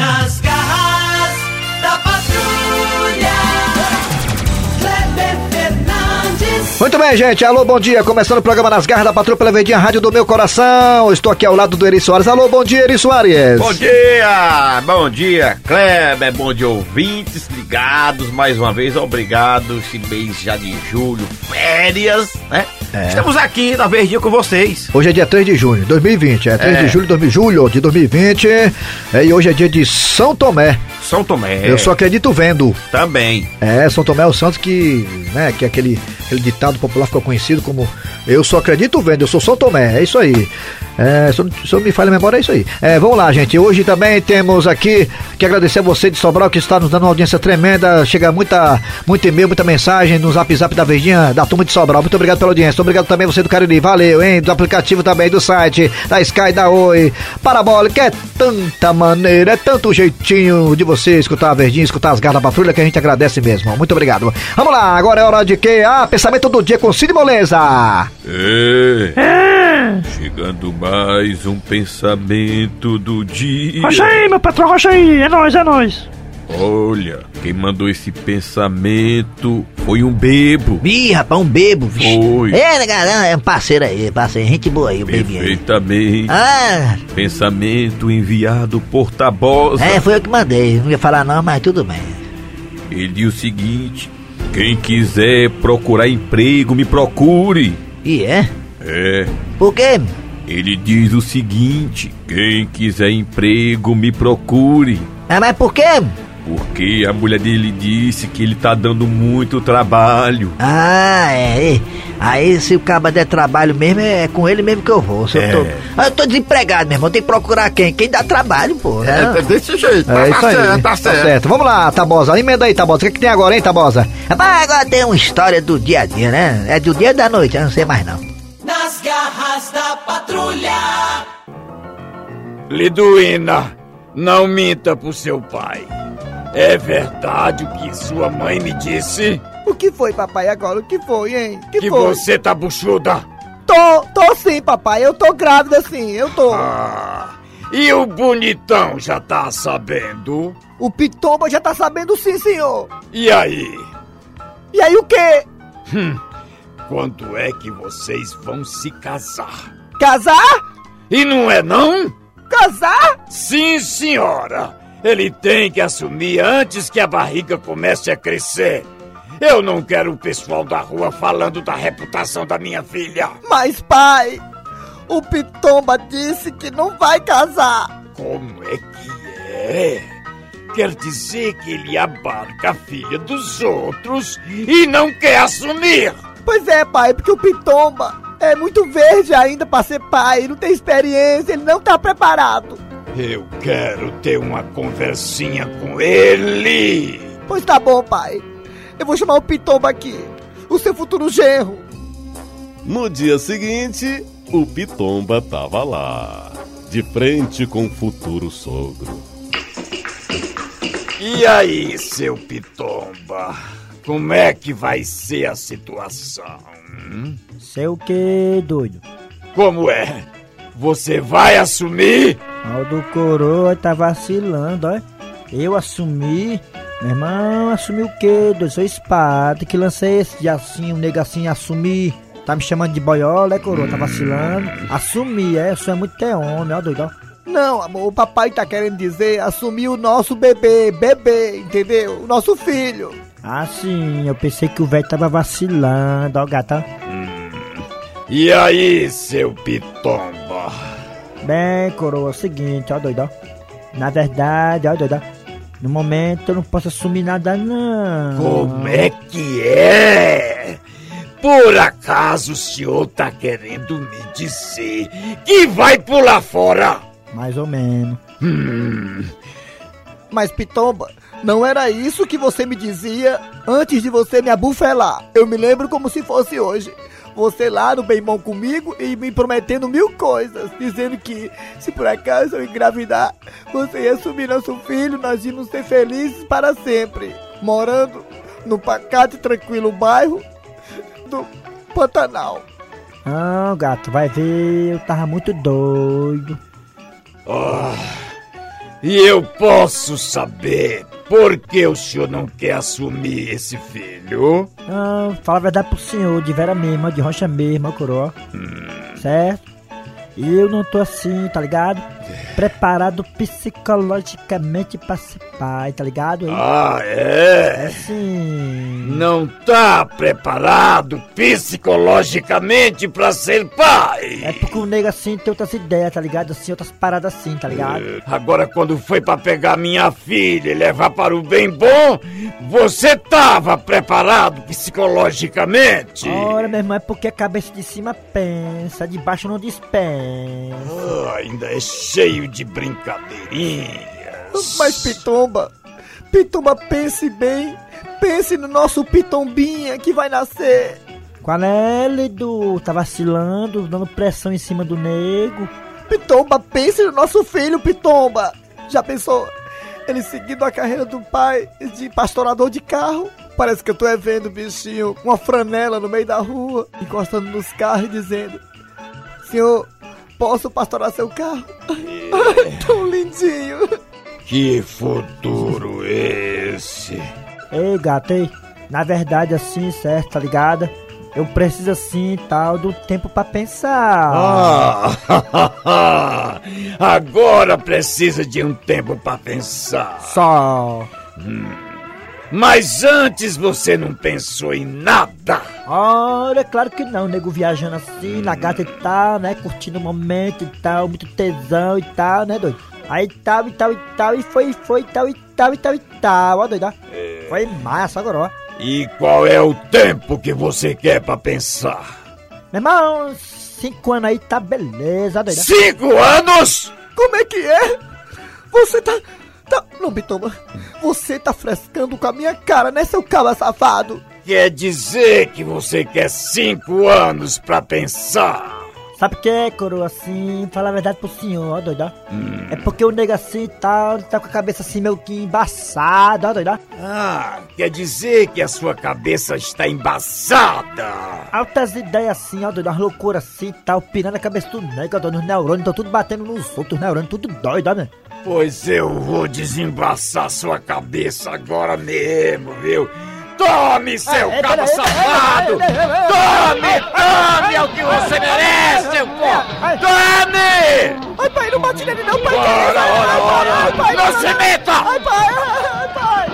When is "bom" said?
7.66-7.78, 12.48-12.64, 13.58-13.74, 14.86-15.10, 16.32-16.54, 197.78-198.02, 278.20-278.38, 331.70-332.18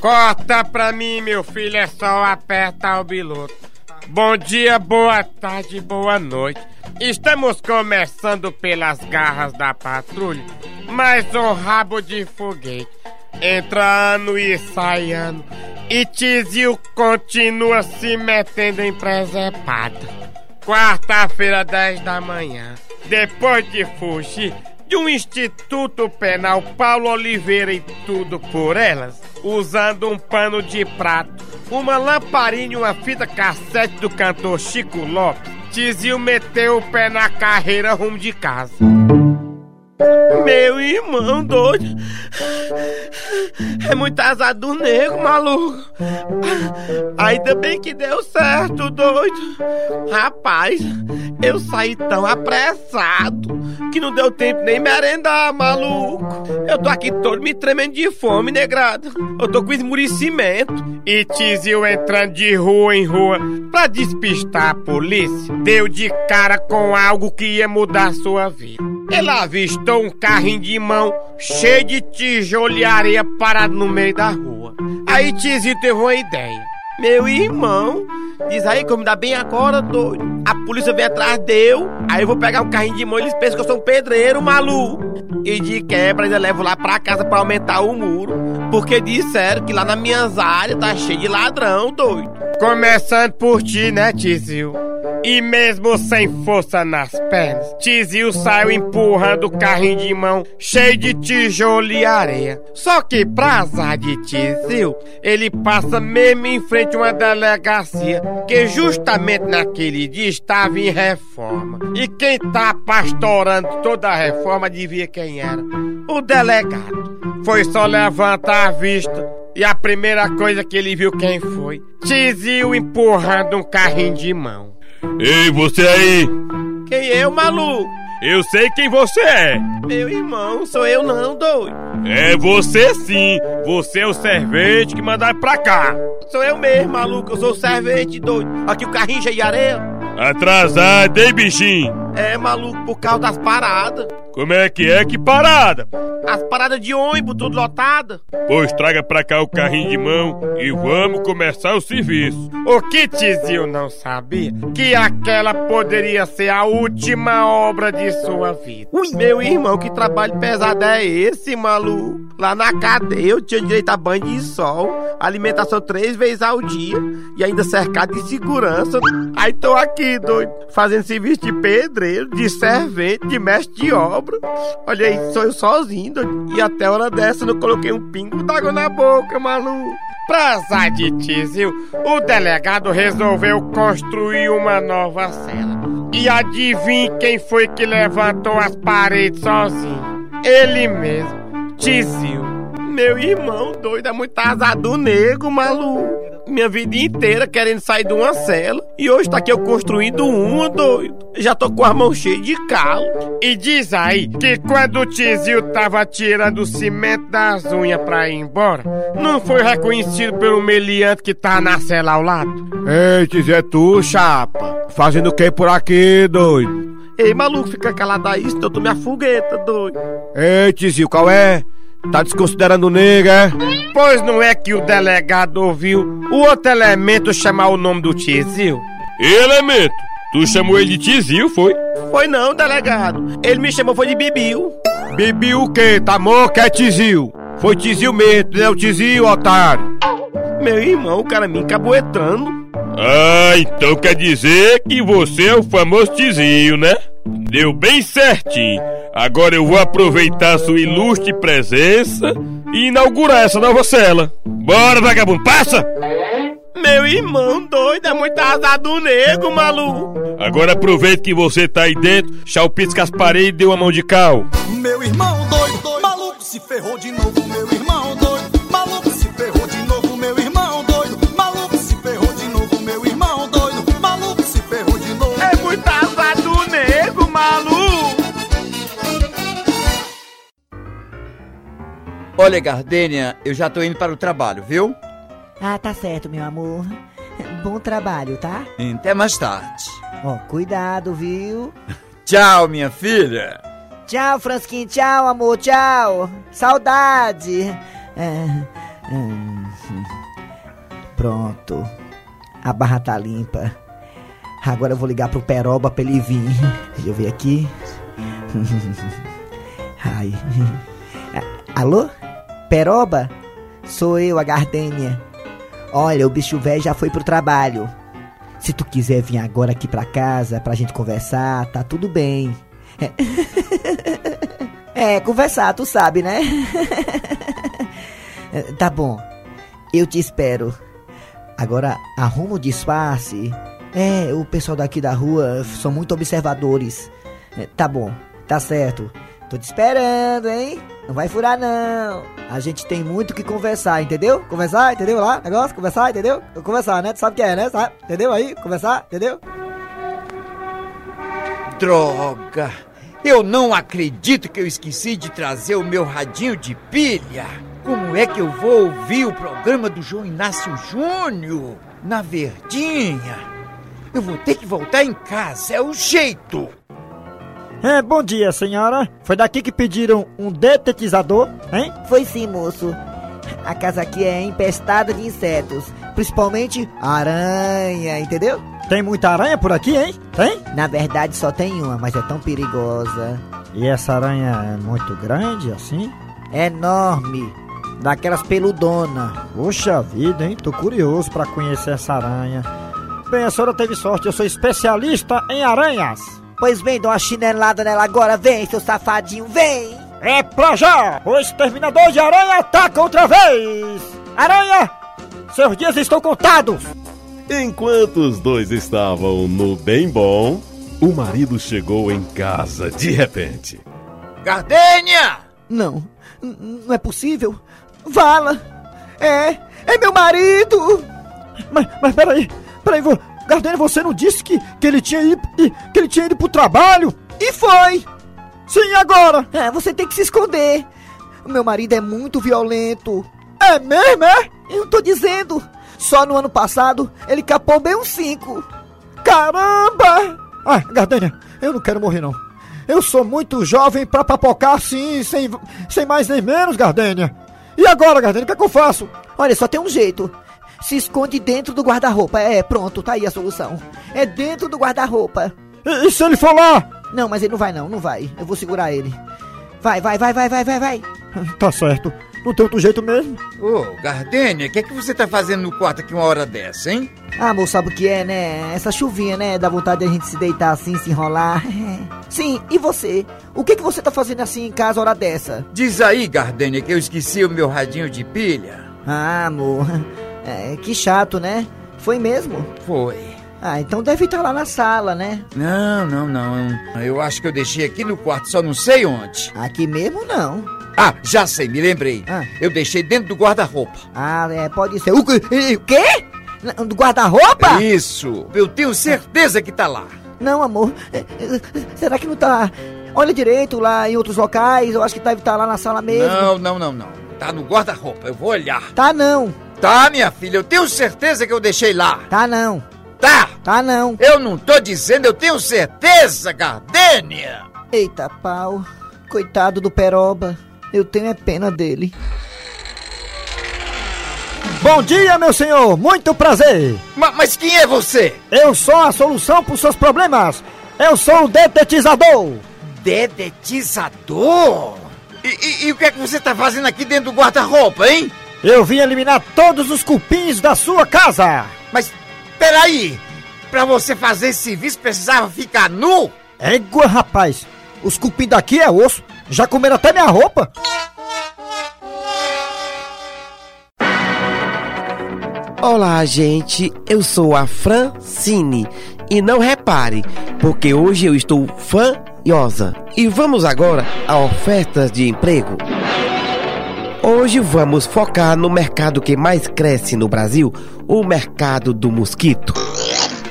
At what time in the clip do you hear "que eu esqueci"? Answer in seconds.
354.48-355.16, 476.80-477.44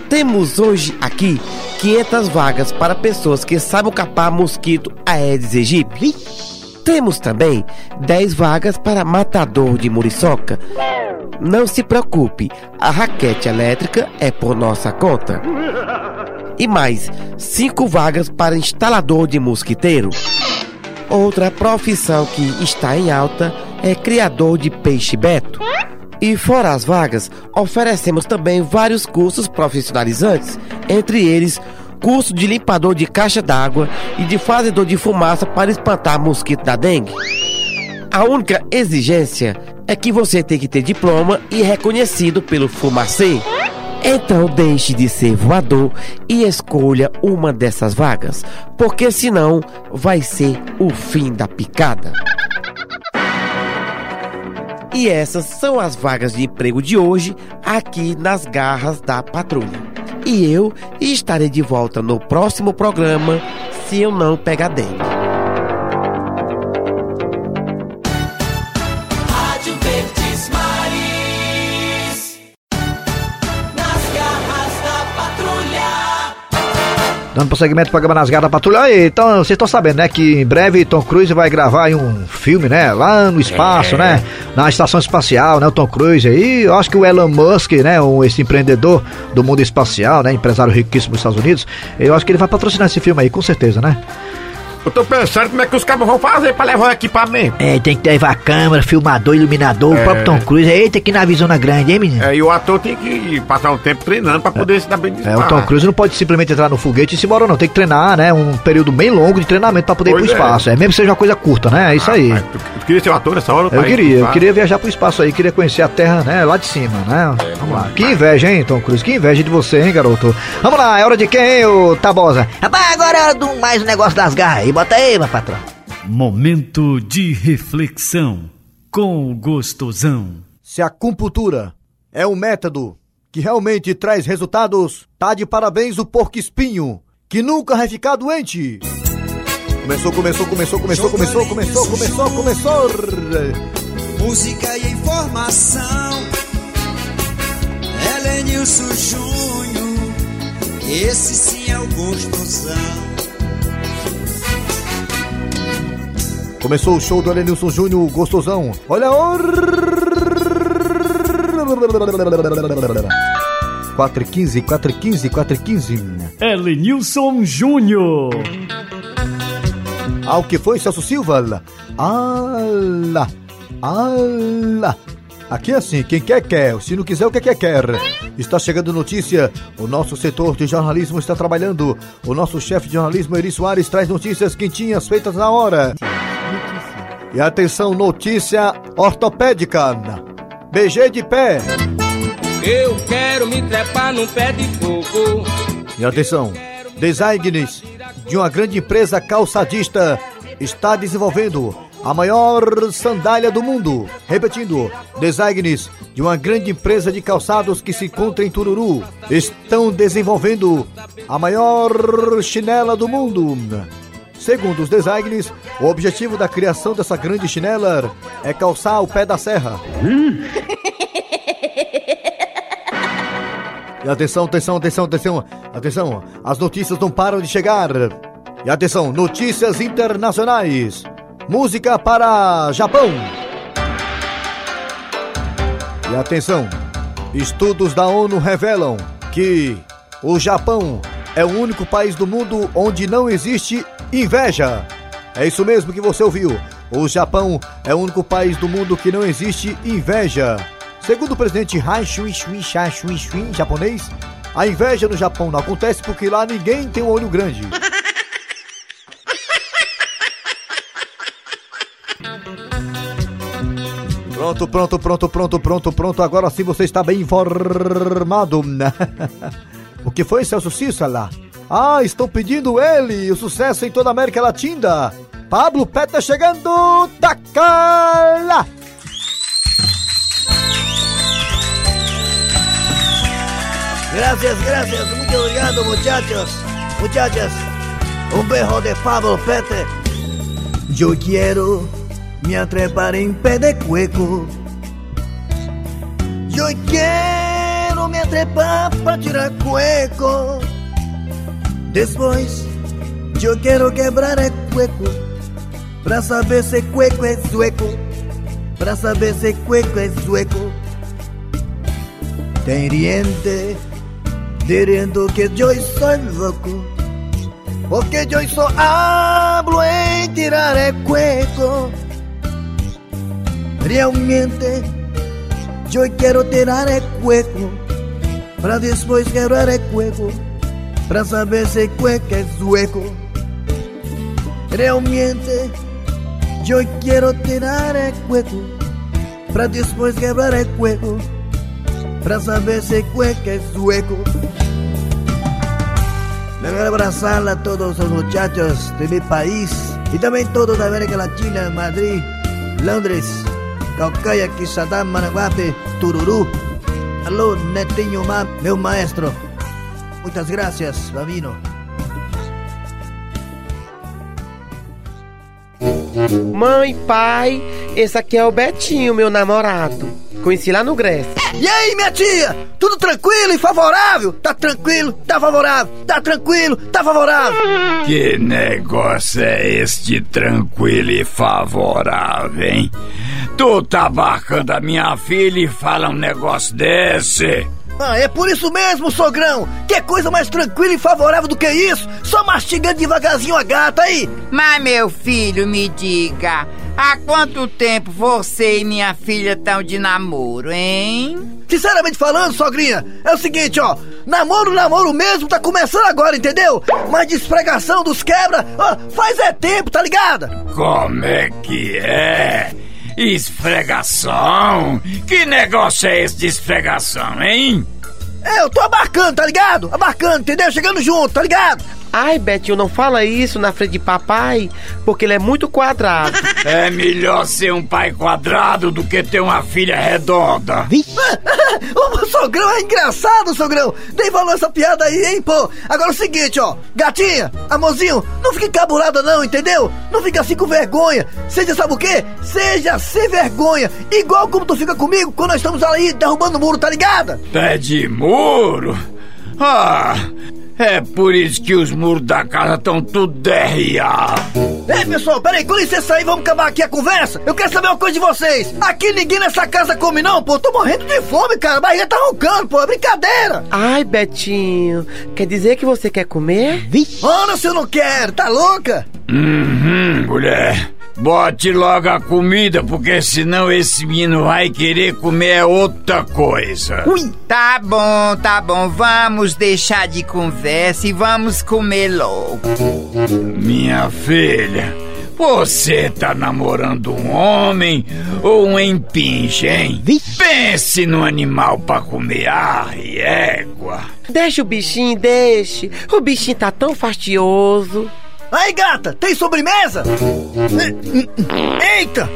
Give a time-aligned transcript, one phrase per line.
[0.09, 1.39] Temos hoje aqui
[1.79, 6.15] 500 vagas para pessoas que sabem capar mosquito Aedes aegypti.
[6.83, 7.63] Temos também
[8.01, 10.57] 10 vagas para matador de muriçoca.
[11.39, 15.43] Não se preocupe, a raquete elétrica é por nossa conta.
[16.57, 20.09] E mais 5 vagas para instalador de mosquiteiro.
[21.09, 25.59] Outra profissão que está em alta é criador de peixe beto.
[26.21, 31.59] E fora as vagas, oferecemos também vários cursos profissionalizantes, entre eles
[32.01, 36.75] curso de limpador de caixa d'água e de fazedor de fumaça para espantar mosquito da
[36.75, 37.13] dengue.
[38.11, 39.55] A única exigência
[39.87, 43.41] é que você tem que ter diploma e reconhecido pelo Fumacê.
[44.03, 45.91] Então deixe de ser voador
[46.27, 48.43] e escolha uma dessas vagas,
[48.77, 52.13] porque senão vai ser o fim da picada.
[54.93, 57.35] E essas são as vagas de emprego de hoje
[57.65, 59.79] aqui nas garras da patrulha.
[60.25, 63.41] E eu estarei de volta no próximo programa
[63.87, 65.18] se eu não pegar dengue.
[77.39, 78.81] Dando prosseguimento ao programa Nas Garras da Patrulha.
[78.81, 82.25] Aí, então, vocês estão sabendo, né, que em breve Tom Cruise vai gravar aí um
[82.27, 83.97] filme, né, lá no espaço, É.
[83.97, 84.23] né,
[84.57, 86.63] na estação espacial, né, o Tom Cruise aí.
[86.63, 89.01] Eu acho que o Elon Musk, né, um, esse empreendedor
[89.33, 91.65] do mundo espacial, né, empresário riquíssimo dos Estados Unidos,
[91.97, 93.97] eu acho que ele vai patrocinar esse filme aí, com certeza, né.
[94.85, 97.55] Eu tô pensando como é que os cabos vão fazer pra levar o equipamento.
[97.59, 99.99] É, tem que levar câmera, filmador, iluminador, É.
[99.99, 100.69] o próprio Tom Cruise.
[100.69, 102.23] Eita, que navezona grande, hein, menino?
[102.23, 105.13] É, e o ator tem que passar um tempo treinando pra poder se dar bem
[105.13, 107.57] de É, o Tom Cruise não pode simplesmente entrar no foguete e se embora, não.
[107.57, 108.31] Tem que treinar, né?
[108.31, 110.35] Um período bem longo de treinamento pra poder ir Pois pro é.
[110.35, 110.69] espaço.
[110.69, 110.75] É.
[110.75, 111.91] mesmo que seja uma coisa curta, né?
[111.93, 112.33] É isso aí.
[112.51, 113.69] Tu, tu queria ser um ator nessa hora?
[113.75, 116.55] Eu ir queria, eu queria viajar pro espaço aí, queria conhecer a Terra, né, lá
[116.57, 117.35] de cima, né?
[117.59, 117.89] Vamos lá.
[117.95, 119.03] Que inveja, hein, Tom Cruise?
[119.03, 120.33] Que inveja de você, hein, garoto?
[120.63, 122.47] Vamos lá, é hora de quem, hein, ô Tabosa?
[122.61, 124.73] Rapaz, agora é hora do mais um negócio das garras aí.
[124.73, 125.59] Bota aí, meu patrão.
[126.05, 128.49] Momento de reflexão
[128.91, 130.43] com o gostosão.
[130.61, 131.73] Se a acupuntura
[132.11, 132.97] é um método
[133.31, 138.79] que realmente traz resultados, tá de parabéns o porco espinho, que nunca vai ficar doente.
[139.81, 142.89] Começou, começou, começou, começou, começou, começou, começou, começou.
[144.19, 146.11] Música e informação.
[148.17, 149.89] Helenilson Júnior.
[150.89, 153.28] Esse sim é o gostosão.
[156.61, 158.71] Começou o show do Elenilson Júnior, gostosão.
[158.87, 159.43] Olha a hora!
[163.95, 166.03] 4 e 15, 4 e 15, 4 e 15.
[166.41, 168.31] Elenilson Júnior.
[170.25, 171.63] Ah, o que foi, Celso Silva?
[171.97, 173.27] Ala,
[173.81, 174.97] ala.
[175.49, 176.79] Aqui é assim, quem quer, quer.
[176.81, 177.85] Se não quiser, o que quer, quer.
[178.37, 179.51] Está chegando notícia.
[179.79, 181.97] O nosso setor de jornalismo está trabalhando.
[182.27, 185.95] O nosso chefe de jornalismo, Eri Soares, traz notícias quentinhas feitas na hora.
[187.33, 189.93] E atenção, notícia ortopédica.
[190.71, 191.59] BG de pé.
[192.63, 195.43] Eu quero me trepar num pé de coco.
[195.97, 196.51] E atenção,
[196.97, 197.83] designs
[198.27, 200.19] de uma grande empresa calçadista
[200.59, 204.09] está desenvolvendo a maior sandália do mundo.
[204.27, 210.87] Repetindo, designs de uma grande empresa de calçados que se encontra em Tururu estão desenvolvendo
[211.27, 213.55] a maior chinela do mundo.
[214.39, 218.09] Segundo os designs, o objetivo da criação dessa grande chinela
[218.41, 219.77] é calçar o pé da serra.
[224.03, 227.89] E atenção, atenção, atenção, atenção, atenção, as notícias não param de chegar.
[228.65, 231.03] E atenção, notícias internacionais.
[231.49, 233.09] Música para Japão.
[236.11, 236.67] E atenção,
[237.33, 238.95] estudos da ONU revelam
[239.33, 239.77] que
[240.23, 241.01] o Japão
[241.35, 244.85] é o único país do mundo onde não existe inveja.
[245.35, 246.59] É isso mesmo que você ouviu.
[246.91, 250.57] O Japão é o único país do mundo que não existe inveja.
[251.01, 252.33] Segundo o presidente Shui,
[253.53, 254.09] japonês,
[254.55, 257.61] a inveja no Japão não acontece porque lá ninguém tem um olho grande.
[264.33, 266.23] Pronto, pronto, pronto, pronto, pronto, pronto.
[266.23, 268.63] Agora sim você está bem informado.
[270.03, 271.29] o que foi, Celso Cícera?
[271.69, 275.13] Ah, estão pedindo ele, o sucesso em toda a América Latina.
[275.49, 278.65] Pablo Peta chegando, tacala!
[284.15, 286.49] Gracias, gracias, muy obrigado muchachos,
[286.99, 287.51] muchachas.
[288.33, 289.85] Un beso de Pablo Pete.
[290.89, 291.87] Yo quiero
[292.47, 294.47] me atrepar en pé de cueco.
[296.49, 300.59] Yo quiero me atrepar para tirar cueco.
[301.93, 302.65] Después,
[303.39, 305.05] yo quiero quebrar el cueco.
[306.03, 307.85] Pra saber se cueco é sueco.
[308.77, 310.71] Pra saber se cueco é sueco.
[312.65, 313.75] Tem riente
[314.65, 316.85] diciendo que yo soy loco.
[317.89, 321.89] Porque yo só hablo en tirar el cueco.
[323.81, 324.83] Realmente
[325.89, 327.69] yo quiero tirar el cueco.
[328.61, 330.29] Para después quebrar el cueco.
[331.09, 333.01] Para saber si el cueco es sueco.
[334.69, 335.71] Realmente
[336.63, 338.61] yo quiero tirar el cueco.
[339.51, 341.17] Para después quebrar el cueco.
[342.21, 344.17] Para saber si el cueco es sueco.
[346.61, 349.71] Me voy a abrazar a todos los muchachos de mi país
[350.13, 352.21] y también todos de América Latina, Madrid,
[352.83, 353.25] Londres,
[353.97, 356.47] Caucaya, Quixadá, Managuape, Tururú.
[357.25, 359.48] Alô, Netinho Ma, meu maestro.
[360.21, 361.57] Muitas gracias, Babino.
[366.53, 367.61] Mãe, pai,
[367.95, 370.09] esse aqui é o Betinho, meu namorado.
[370.43, 371.31] Conheci lá no Grécia.
[371.53, 372.55] E aí, minha tia?
[372.77, 374.33] Tudo tranquilo e favorável?
[374.33, 377.59] Tá tranquilo, tá favorável, tá tranquilo, tá favorável.
[378.05, 382.91] Que negócio é este tranquilo e favorável, hein?
[383.57, 387.67] Tu tá barcando a minha filha e fala um negócio desse?
[387.99, 389.67] Ah, é por isso mesmo, sogrão.
[389.85, 392.07] Que coisa mais tranquila e favorável do que isso?
[392.23, 394.29] Só mastigando devagarzinho a gata aí.
[394.49, 400.71] Mas, meu filho, me diga, há quanto tempo você e minha filha estão de namoro,
[400.71, 401.61] hein?
[401.67, 403.97] Sinceramente falando, sogrinha, é o seguinte, ó.
[404.25, 406.81] Namoro, namoro mesmo, tá começando agora, entendeu?
[407.11, 410.47] Mas de esfregação dos quebra, ó, faz é tempo, tá ligada?
[410.73, 412.71] Como é que é?
[413.21, 415.01] Esfregação?
[415.27, 417.85] Que negócio é esse de esfregação, hein?
[418.41, 419.89] É, eu tô abarcando, tá ligado?
[419.91, 420.71] Abarcando, entendeu?
[420.71, 421.83] Chegando junto, tá ligado?
[422.11, 424.69] Ai, Betinho, não fala isso na frente de papai,
[425.05, 426.37] porque ele é muito quadrado.
[426.65, 430.85] É melhor ser um pai quadrado do que ter uma filha redonda.
[431.95, 433.93] o sogrão é engraçado, sogrão.
[434.15, 435.69] Tem valor essa piada aí, hein, pô?
[435.87, 436.75] Agora é o seguinte, ó.
[436.93, 439.89] Gatinha, amorzinho, não fique cabulada não, entendeu?
[440.11, 441.25] Não fica assim com vergonha.
[441.47, 442.25] Seja, sabe o quê?
[442.43, 443.89] Seja sem vergonha.
[444.11, 447.39] Igual como tu fica comigo quando nós estamos aí derrubando o muro, tá ligada?
[447.53, 448.97] Pé de muro?
[449.59, 450.15] Ah,
[450.79, 454.41] É por isso que os muros da casa estão tudo derriados.
[454.87, 457.41] Ei, pessoal, peraí, com licença aí, vamos acabar aqui a conversa.
[457.45, 458.73] Eu quero saber uma coisa de vocês.
[458.79, 460.57] Aqui ninguém nessa casa come, não, pô.
[460.57, 461.79] Tô morrendo de fome, cara.
[461.79, 462.79] A barriga tá roncando, pô.
[462.81, 463.65] É brincadeira.
[463.69, 466.87] Ai, Betinho, quer dizer que você quer comer?
[466.89, 467.25] Vixe.
[467.25, 469.05] Ora, se eu não quero, tá louca?
[469.29, 470.91] Uhum, mulher.
[471.21, 477.03] Bote logo a comida, porque senão esse menino vai querer comer outra coisa.
[477.05, 477.29] Ui.
[477.45, 478.87] Tá bom, tá bom.
[478.87, 482.61] Vamos deixar de conversa e vamos comer logo.
[483.57, 484.95] Minha filha,
[485.37, 488.05] você tá namorando um homem
[488.41, 490.01] ou um empinche, hein?
[490.37, 492.47] Pense no animal pra comer.
[492.47, 494.01] Ai, égua.
[494.29, 495.91] Deixa o bichinho, deixe.
[496.13, 498.09] O bichinho tá tão fastioso.
[498.51, 500.03] Aí, gata, tem sobremesa?
[501.97, 502.29] Eita!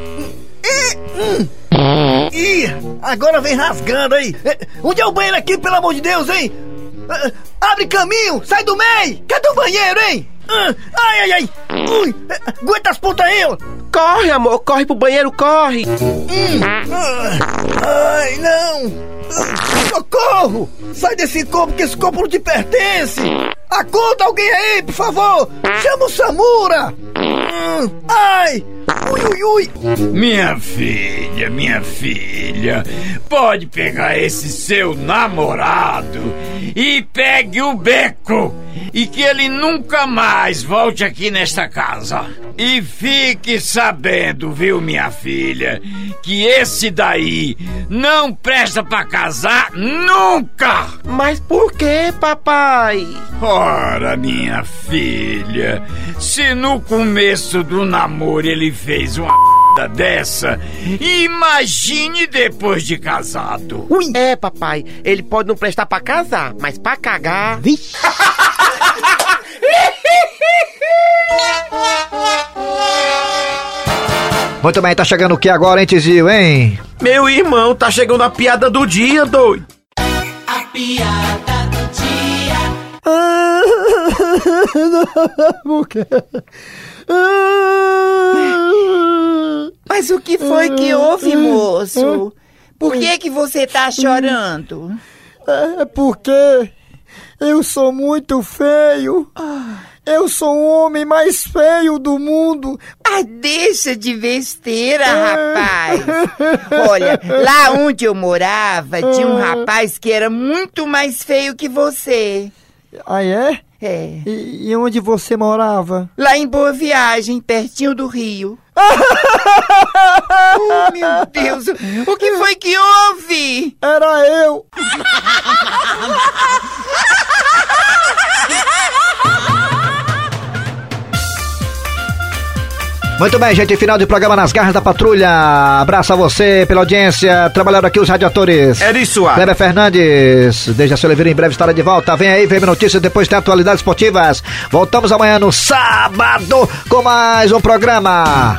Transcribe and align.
Ih, 2.32 2.66
agora 3.02 3.40
vem 3.40 3.54
rasgando 3.54 4.14
aí. 4.14 4.34
Onde 4.82 5.00
é 5.00 5.06
o 5.06 5.12
banheiro 5.12 5.36
aqui, 5.36 5.58
pelo 5.58 5.76
amor 5.76 5.94
de 5.94 6.00
Deus, 6.00 6.28
hein? 6.28 6.52
Abre 7.60 7.86
caminho, 7.86 8.42
sai 8.44 8.64
do 8.64 8.76
meio. 8.76 9.22
Cadê 9.28 9.48
o 9.48 9.54
banheiro, 9.54 10.00
hein? 10.08 10.28
Ai, 10.48 11.20
ai, 11.20 11.32
ai. 11.32 11.48
Ui, 11.88 12.14
aguenta 12.62 12.90
as 12.90 12.98
pontas 12.98 13.26
aí, 13.26 13.44
ó. 13.44 13.56
Corre, 13.92 14.30
amor, 14.30 14.58
corre 14.60 14.86
pro 14.86 14.94
banheiro, 14.94 15.32
corre. 15.32 15.84
Hum. 15.86 16.60
Ai, 17.82 18.36
não. 18.38 19.13
Socorro! 19.88 20.68
Sai 20.92 21.16
desse 21.16 21.44
corpo, 21.46 21.74
que 21.74 21.82
esse 21.82 21.96
corpo 21.96 22.20
não 22.20 22.28
te 22.28 22.38
pertence! 22.38 23.20
Acorda 23.70 24.24
alguém 24.24 24.50
aí, 24.50 24.82
por 24.82 24.94
favor! 24.94 25.50
Chama 25.82 26.04
o 26.04 26.08
Samura! 26.08 26.94
Hum, 27.16 27.90
ai! 28.08 28.64
Ui, 29.10 29.42
ui, 29.42 29.44
ui! 29.44 29.96
Minha 30.12 30.58
filha, 30.58 31.50
minha 31.50 31.80
filha, 31.82 32.84
pode 33.28 33.66
pegar 33.66 34.18
esse 34.18 34.48
seu 34.48 34.94
namorado 34.94 36.20
e 36.74 37.02
pegue 37.12 37.60
o 37.62 37.74
beco 37.74 38.54
e 38.92 39.06
que 39.06 39.22
ele 39.22 39.48
nunca 39.48 40.06
mais 40.06 40.62
volte 40.62 41.04
aqui 41.04 41.30
nesta 41.30 41.68
casa. 41.68 42.26
E 42.56 42.80
fique 42.80 43.58
sabendo, 43.58 44.52
viu, 44.52 44.80
minha 44.80 45.10
filha, 45.10 45.82
que 46.22 46.44
esse 46.44 46.90
daí 46.90 47.56
não 47.88 48.32
presta 48.32 48.84
pra 48.84 49.04
casar 49.14 49.70
nunca! 49.74 50.88
Mas 51.04 51.38
por 51.38 51.72
que, 51.72 52.12
papai? 52.18 53.06
Ora, 53.40 54.16
minha 54.16 54.64
filha, 54.64 55.80
se 56.18 56.52
no 56.52 56.80
começo 56.80 57.62
do 57.62 57.84
namoro 57.84 58.44
ele 58.44 58.72
fez 58.72 59.16
uma 59.16 59.32
dessa, 59.94 60.58
imagine 61.00 62.26
depois 62.26 62.82
de 62.82 62.98
casado. 62.98 63.86
Ui. 63.88 64.10
É, 64.16 64.34
papai, 64.34 64.84
ele 65.04 65.22
pode 65.22 65.48
não 65.48 65.56
prestar 65.56 65.86
pra 65.86 66.00
casar, 66.00 66.52
mas 66.60 66.76
pra 66.76 66.96
cagar. 66.96 67.60
Vixe. 67.60 67.96
Muito 74.64 74.80
bem, 74.80 74.94
tá 74.94 75.04
chegando 75.04 75.34
o 75.34 75.38
que 75.38 75.50
agora, 75.50 75.82
hein, 75.82 75.86
Tizio, 75.86 76.26
hein? 76.26 76.80
Meu 77.02 77.28
irmão, 77.28 77.74
tá 77.74 77.90
chegando 77.90 78.22
a 78.22 78.30
piada 78.30 78.70
do 78.70 78.86
dia, 78.86 79.26
doido. 79.26 79.66
A 79.98 80.62
piada 80.72 81.66
do 81.68 81.86
dia. 81.92 82.56
Por 85.62 85.86
quê? 85.86 86.06
Mas 89.86 90.08
o 90.08 90.18
que 90.18 90.38
foi 90.38 90.70
que 90.70 90.94
houve, 90.94 91.36
moço? 91.36 92.32
Por 92.78 92.94
que 92.94 93.18
que 93.18 93.28
você 93.28 93.66
tá 93.66 93.90
chorando? 93.90 94.98
É 95.46 95.84
porque 95.84 96.72
eu 97.38 97.62
sou 97.62 97.92
muito 97.92 98.42
feio. 98.42 99.30
Eu 100.06 100.28
sou 100.28 100.54
o 100.54 100.84
homem 100.84 101.06
mais 101.06 101.44
feio 101.44 101.98
do 101.98 102.18
mundo. 102.18 102.78
Ah, 103.02 103.22
deixa 103.22 103.96
de 103.96 104.14
besteira, 104.14 105.06
rapaz. 105.06 106.02
Olha, 106.90 107.18
lá 107.42 107.70
onde 107.72 108.04
eu 108.04 108.14
morava, 108.14 109.00
tinha 109.14 109.26
um 109.26 109.38
rapaz 109.38 109.96
que 109.96 110.12
era 110.12 110.28
muito 110.28 110.86
mais 110.86 111.22
feio 111.22 111.56
que 111.56 111.70
você. 111.70 112.52
Ah, 113.06 113.24
é? 113.24 113.60
É. 113.80 114.20
E, 114.26 114.68
e 114.70 114.76
onde 114.76 115.00
você 115.00 115.38
morava? 115.38 116.10
Lá 116.18 116.36
em 116.36 116.46
Boa 116.46 116.70
Viagem, 116.72 117.40
pertinho 117.40 117.94
do 117.94 118.06
Rio. 118.06 118.58
oh, 118.76 118.82
meu 120.92 121.24
Deus! 121.30 121.64
O 122.06 122.16
que 122.16 122.36
foi 122.36 122.56
que 122.56 122.76
houve? 122.76 123.74
Era 123.80 124.28
eu! 124.28 124.66
Muito 133.18 133.38
bem, 133.38 133.54
gente, 133.54 133.76
final 133.76 133.96
de 133.96 134.06
programa 134.06 134.34
nas 134.34 134.52
garras 134.52 134.74
da 134.74 134.80
patrulha. 134.80 135.80
Abraço 135.80 136.12
a 136.12 136.16
você 136.16 136.64
pela 136.66 136.80
audiência. 136.80 137.48
Trabalharam 137.50 137.86
aqui 137.86 138.00
os 138.00 138.08
radiadores. 138.08 138.80
É 138.82 138.90
isso, 138.98 139.26
ah. 139.26 139.34
Kleber 139.34 139.54
Fernandes, 139.54 140.68
desde 140.74 140.94
a 140.94 141.06
Oliveira 141.06 141.30
em 141.30 141.34
breve 141.34 141.52
estará 141.52 141.72
de 141.72 141.82
volta. 141.82 142.16
Vem 142.16 142.28
aí, 142.28 142.46
vem 142.46 142.60
notícias, 142.60 143.00
depois 143.00 143.28
tem 143.28 143.38
atualidades 143.38 143.80
esportivas. 143.80 144.42
Voltamos 144.70 145.12
amanhã 145.12 145.38
no 145.38 145.52
sábado 145.52 146.68
com 146.88 147.02
mais 147.02 147.52
um 147.52 147.60
programa. 147.60 148.58